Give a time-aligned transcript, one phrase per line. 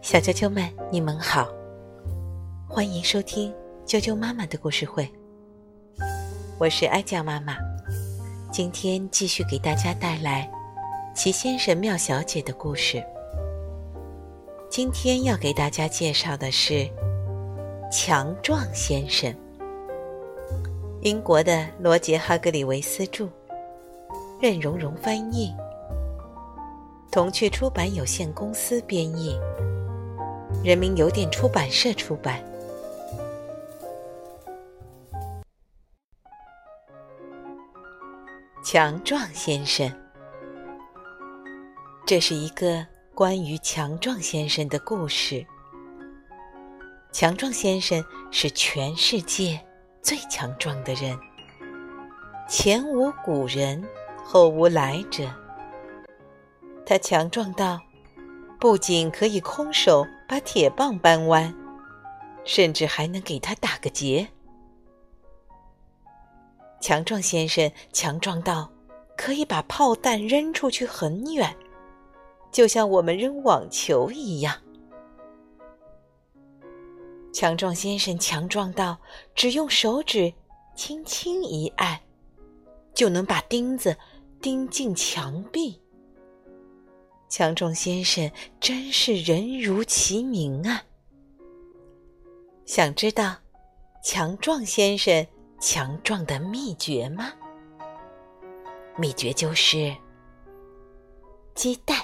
[0.00, 1.48] 小啾啾们，你们好，
[2.66, 3.52] 欢迎收听
[3.84, 5.06] 啾啾妈妈的故事会。
[6.58, 7.56] 我是哀酱妈妈，
[8.50, 10.50] 今天继续给大家带来
[11.14, 13.04] 齐先生、妙小姐的故事。
[14.70, 16.88] 今天要给大家介绍的是
[17.92, 19.34] 强壮先生，
[21.02, 23.28] 英国的罗杰·哈格里维斯著，
[24.40, 25.54] 任蓉蓉翻译。
[27.16, 29.40] 童趣出版有限公司编译，
[30.62, 32.44] 人民邮电出版社出版。
[38.62, 39.90] 强壮先生，
[42.06, 45.42] 这是一个关于强壮先生的故事。
[47.12, 49.58] 强壮先生是全世界
[50.02, 51.18] 最强壮的人，
[52.46, 53.82] 前无古人，
[54.22, 55.24] 后无来者。
[56.88, 57.80] 他强壮到，
[58.60, 61.52] 不仅可以空手把铁棒扳弯，
[62.44, 64.28] 甚至还能给他打个结。
[66.80, 68.70] 强壮先生强壮到，
[69.16, 71.56] 可以把炮弹扔出去很远，
[72.52, 74.54] 就像我们扔网球一样。
[77.32, 78.96] 强壮先生强壮到，
[79.34, 80.32] 只用手指
[80.76, 81.98] 轻轻一按，
[82.94, 83.96] 就能把钉子
[84.40, 85.82] 钉进墙壁。
[87.28, 90.84] 强壮先生真是人如其名啊！
[92.64, 93.36] 想知道
[94.02, 95.26] 强壮先生
[95.60, 97.32] 强壮的秘诀吗？
[98.96, 99.94] 秘诀就是
[101.54, 101.98] 鸡蛋。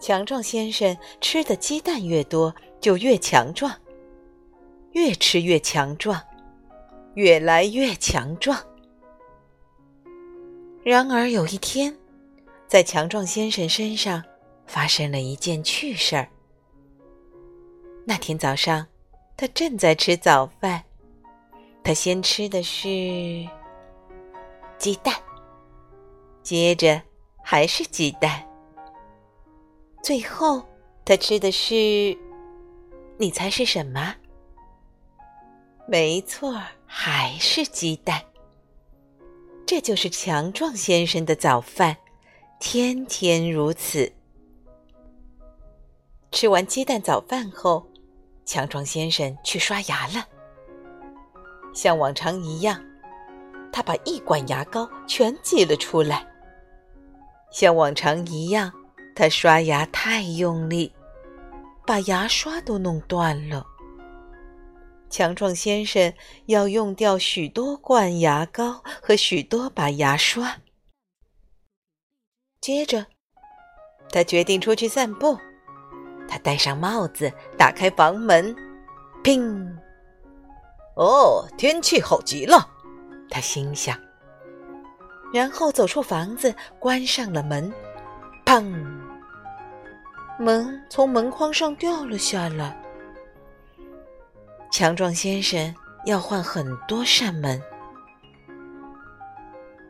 [0.00, 3.72] 强壮先生吃的鸡蛋越多，就越强壮，
[4.92, 6.20] 越吃越强壮，
[7.14, 8.58] 越来越强壮。
[10.82, 11.96] 然而有一天。
[12.70, 14.22] 在强壮先生身上
[14.64, 16.28] 发生了一件趣事儿。
[18.04, 18.86] 那天早上，
[19.36, 20.80] 他正在吃早饭，
[21.82, 22.86] 他先吃的是
[24.78, 25.12] 鸡蛋，
[26.44, 27.02] 接着
[27.42, 28.40] 还是鸡蛋，
[30.00, 30.64] 最后
[31.04, 32.16] 他吃的是，
[33.18, 34.14] 你猜是什么？
[35.88, 38.22] 没错，还是鸡蛋。
[39.66, 41.96] 这就是强壮先生的早饭。
[42.62, 44.12] 天天如此。
[46.30, 47.84] 吃完鸡蛋早饭后，
[48.44, 50.28] 强壮先生去刷牙了。
[51.74, 52.78] 像往常一样，
[53.72, 56.24] 他把一管牙膏全挤了出来。
[57.50, 58.70] 像往常一样，
[59.16, 60.92] 他刷牙太用力，
[61.86, 63.66] 把牙刷都弄断了。
[65.08, 66.12] 强壮先生
[66.44, 70.58] 要用掉许多罐牙膏和许多把牙刷。
[72.60, 73.06] 接着，
[74.10, 75.38] 他决定出去散步。
[76.28, 78.54] 他戴上帽子，打开房门，
[79.24, 79.66] 砰！
[80.94, 82.68] 哦，天气好极了，
[83.30, 83.98] 他心想。
[85.32, 87.72] 然后走出房子，关上了门，
[88.44, 88.62] 砰！
[90.38, 92.78] 门从门框上掉了下来。
[94.70, 97.60] 强壮先生要换很多扇门，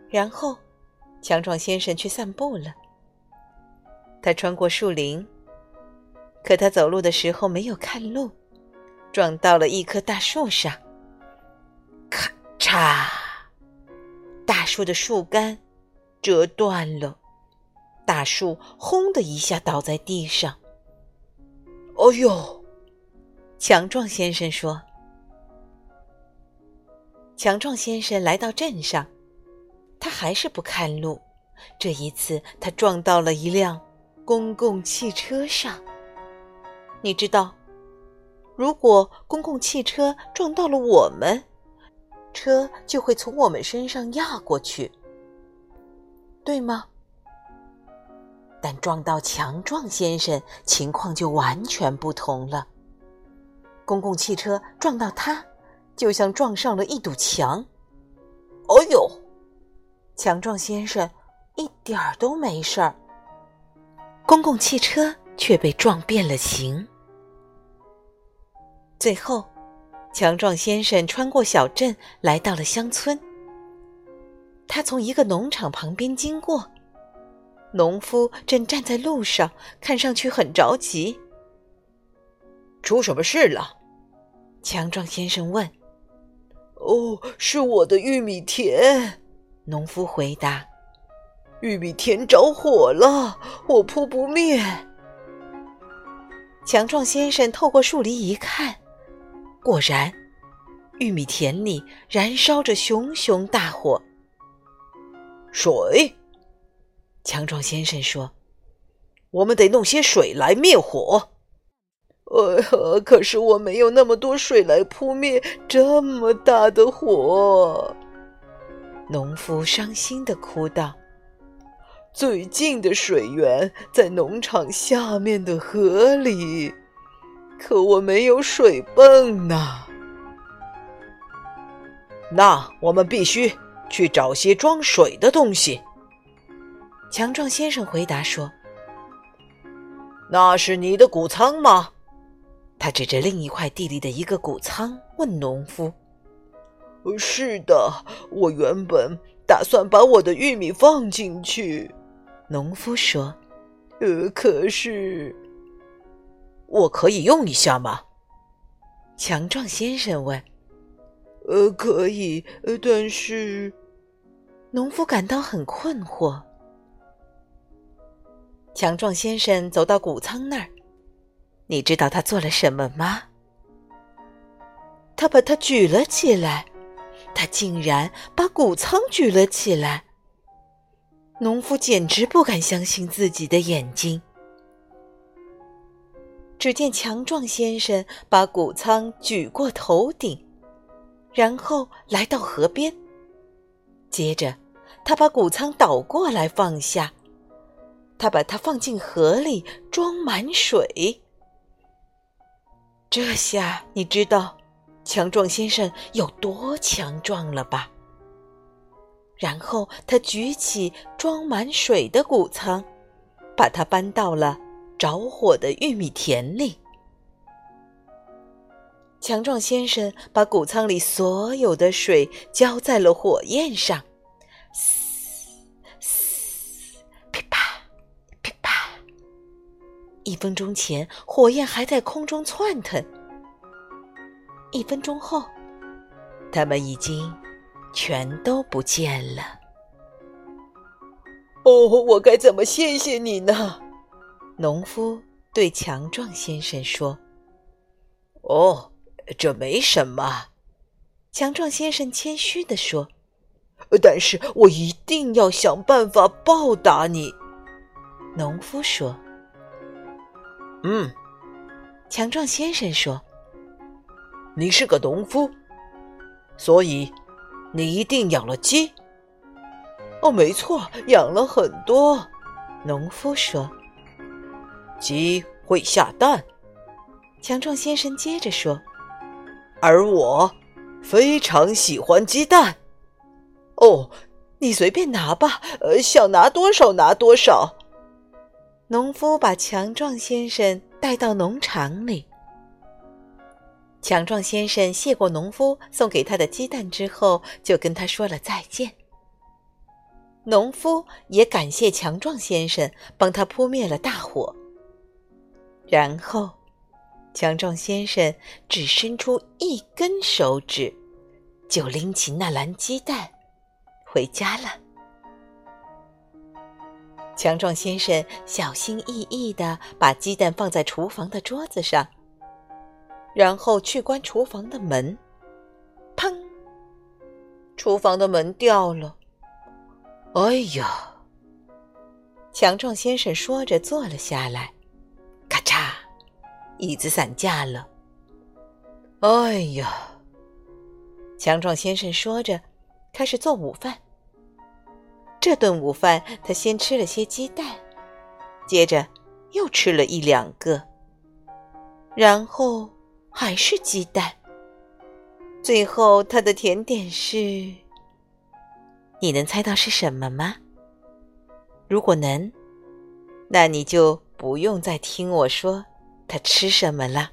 [0.09, 0.57] 然后。
[1.23, 2.75] 强壮先生去散步了。
[4.23, 5.27] 他穿过树林，
[6.45, 8.31] 可他走路的时候没有看路，
[9.13, 10.73] 撞到了一棵大树上。
[12.11, 13.07] 咔嚓！
[14.47, 15.57] 大树的树干
[16.21, 17.17] 折断了，
[18.05, 20.57] 大树轰的一下倒在地上。
[21.95, 22.65] 哦呦！
[23.59, 24.83] 强壮先生说。
[27.37, 29.07] 强壮先生来到镇上。
[30.01, 31.21] 他还是不看路，
[31.79, 33.79] 这一次他撞到了一辆
[34.25, 35.79] 公共汽车上。
[37.03, 37.55] 你知道，
[38.57, 41.43] 如果公共汽车撞到了我们，
[42.33, 44.91] 车就会从我们身上压过去，
[46.45, 46.85] 对吗？
[48.63, 52.67] 但撞到强壮先生，情况就完全不同了。
[53.87, 55.45] 公共汽车撞到他，
[55.97, 57.65] 就像撞上了一堵墙。
[58.69, 59.11] 哦呦！
[60.21, 61.09] 强壮先生
[61.57, 62.95] 一点儿都没事儿，
[64.27, 66.87] 公共汽车却被撞变了形。
[68.99, 69.43] 最后，
[70.13, 73.19] 强壮先生穿过小镇，来到了乡村。
[74.69, 76.71] 他从一个农场旁边经过，
[77.73, 79.51] 农夫正站在路上，
[79.81, 81.19] 看上去很着急。
[82.83, 83.75] 出什么事了？
[84.63, 85.67] 强壮先生问。
[86.77, 89.19] “哦，是我的玉米田。”
[89.71, 90.67] 农夫回答
[91.63, 93.39] ：“玉米田着火了，
[93.69, 94.61] 我扑不灭。
[96.67, 98.75] 强壮先生透过树篱一看，
[99.63, 100.13] 果然，
[100.99, 104.03] 玉米田里燃烧着熊熊大火。
[105.53, 106.15] 水，
[107.25, 108.33] 强壮先生说
[109.31, 111.29] ：“我们得弄些水来灭火。”
[112.31, 117.97] 呃，可是我没有那么多水来扑灭这么大的火。
[119.11, 120.95] 农夫伤心的哭道
[122.15, 126.73] ：“最近的水源在农场下面的河里，
[127.59, 129.85] 可我没有水泵呢。
[132.31, 133.53] 那我们必须
[133.89, 135.81] 去找些装水的东西。”
[137.11, 138.49] 强壮先生回答说
[140.31, 141.89] ：“那是你的谷仓吗？”
[142.79, 145.93] 他指着另一块地里的一个谷仓，问农夫。
[147.19, 147.93] 是的，
[148.31, 149.17] 我原本
[149.47, 151.91] 打算把我的玉米放进去。
[152.49, 153.35] 农夫说
[154.01, 155.35] ：“呃，可是
[156.67, 158.01] 我可以用一下吗？”
[159.17, 160.43] 强壮先生问。
[161.49, 162.45] “呃，可以，
[162.83, 163.73] 但是……”
[164.71, 166.41] 农夫感到很困惑。
[168.73, 170.69] 强壮先生走到谷仓那儿，
[171.67, 173.23] 你知道他做了什么吗？
[175.17, 176.65] 他把它举了起来。
[177.35, 180.05] 他竟然把谷仓举了起来，
[181.41, 184.21] 农夫简直不敢相信自己的眼睛。
[186.59, 190.45] 只见强壮先生把谷仓举过头顶，
[191.33, 192.95] 然后来到河边，
[194.11, 194.55] 接着
[195.03, 197.11] 他把谷仓倒过来放下，
[198.19, 201.23] 他把它放进河里，装满水。
[203.09, 204.60] 这下你知道。
[205.05, 207.91] 强壮先生有多强壮了吧？
[209.37, 212.85] 然后他举起装满水的谷仓，
[213.57, 214.59] 把它搬到了
[214.99, 216.79] 着火的玉米田里。
[219.19, 224.03] 强壮先生把谷仓里所有的水浇在了火焰上，
[227.31, 227.59] 噼啪
[228.43, 228.91] 噼啪。
[230.25, 233.03] 一分钟前，火焰还在空中窜腾。
[234.73, 235.45] 一分钟后，
[236.53, 237.33] 他们已经
[237.93, 239.43] 全都不见了。
[241.65, 243.81] 哦，我该怎么谢谢你呢？
[244.57, 245.21] 农夫
[245.53, 247.19] 对强壮先生说
[248.43, 248.93] ：“哦，
[249.37, 250.47] 这没什么。”
[251.33, 253.09] 强壮先生谦虚地说
[254.01, 257.35] ：“但是我一定要想办法报答你。”
[258.37, 259.17] 农夫说
[260.85, 261.13] ：“嗯。”
[262.09, 263.21] 强壮先生说。
[264.55, 265.51] 你是个农夫，
[266.57, 267.13] 所以
[267.73, 268.93] 你一定养了鸡。
[270.23, 272.27] 哦，没错，养了很多。
[272.85, 273.71] 农夫说
[275.01, 276.43] ：“鸡会下蛋。”
[277.41, 278.79] 强壮先生接着说
[279.81, 280.51] ：“而我
[281.03, 282.77] 非常喜欢鸡蛋。”
[283.77, 284.11] 哦，
[284.59, 287.77] 你随便拿吧，呃，想拿多少拿多少。
[288.89, 292.27] 农夫把强壮先生带到农场里。
[294.03, 298.91] 强壮先生谢过农夫送给他的鸡蛋之后，就跟他说了再见。
[300.45, 304.55] 农夫也感谢强壮先生帮他扑灭了大火。
[305.87, 306.49] 然后，
[307.35, 308.35] 强壮先生
[308.69, 310.93] 只伸出一根手指，
[311.69, 313.29] 就拎起那篮鸡蛋
[314.07, 314.69] 回家了。
[317.37, 322.07] 强壮先生小心翼翼地把鸡蛋放在厨房的桌子上。
[323.41, 325.17] 然后去关厨房的门，
[326.15, 326.31] 砰！
[327.75, 329.17] 厨房的门掉了。
[330.35, 331.11] 哎呀！
[332.53, 334.71] 强壮先生说着坐了下来，
[335.49, 335.91] 咔嚓，
[336.77, 337.89] 椅子散架了。
[339.21, 339.91] 哎呀！
[341.39, 342.61] 强壮先生说着，
[343.11, 343.97] 开始做午饭。
[345.41, 347.75] 这顿午饭，他先吃了些鸡蛋，
[348.67, 349.07] 接着
[349.53, 350.83] 又吃了一两个，
[352.15, 352.87] 然后。
[353.31, 354.33] 还是鸡蛋。
[355.63, 357.37] 最后，他的甜点是……
[359.21, 360.57] 你能猜到是什么吗？
[361.89, 362.51] 如果能，
[363.49, 365.85] 那你就不用再听我说
[366.27, 367.31] 他吃什么了。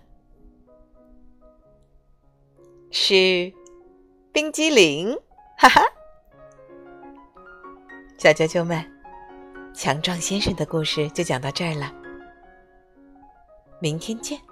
[2.91, 3.53] 是
[4.31, 5.17] 冰激凌，
[5.57, 5.81] 哈哈！
[8.17, 8.83] 小啾啾们，
[9.73, 11.93] 强壮先生的故事就讲到这儿了。
[13.79, 14.46] 明天见。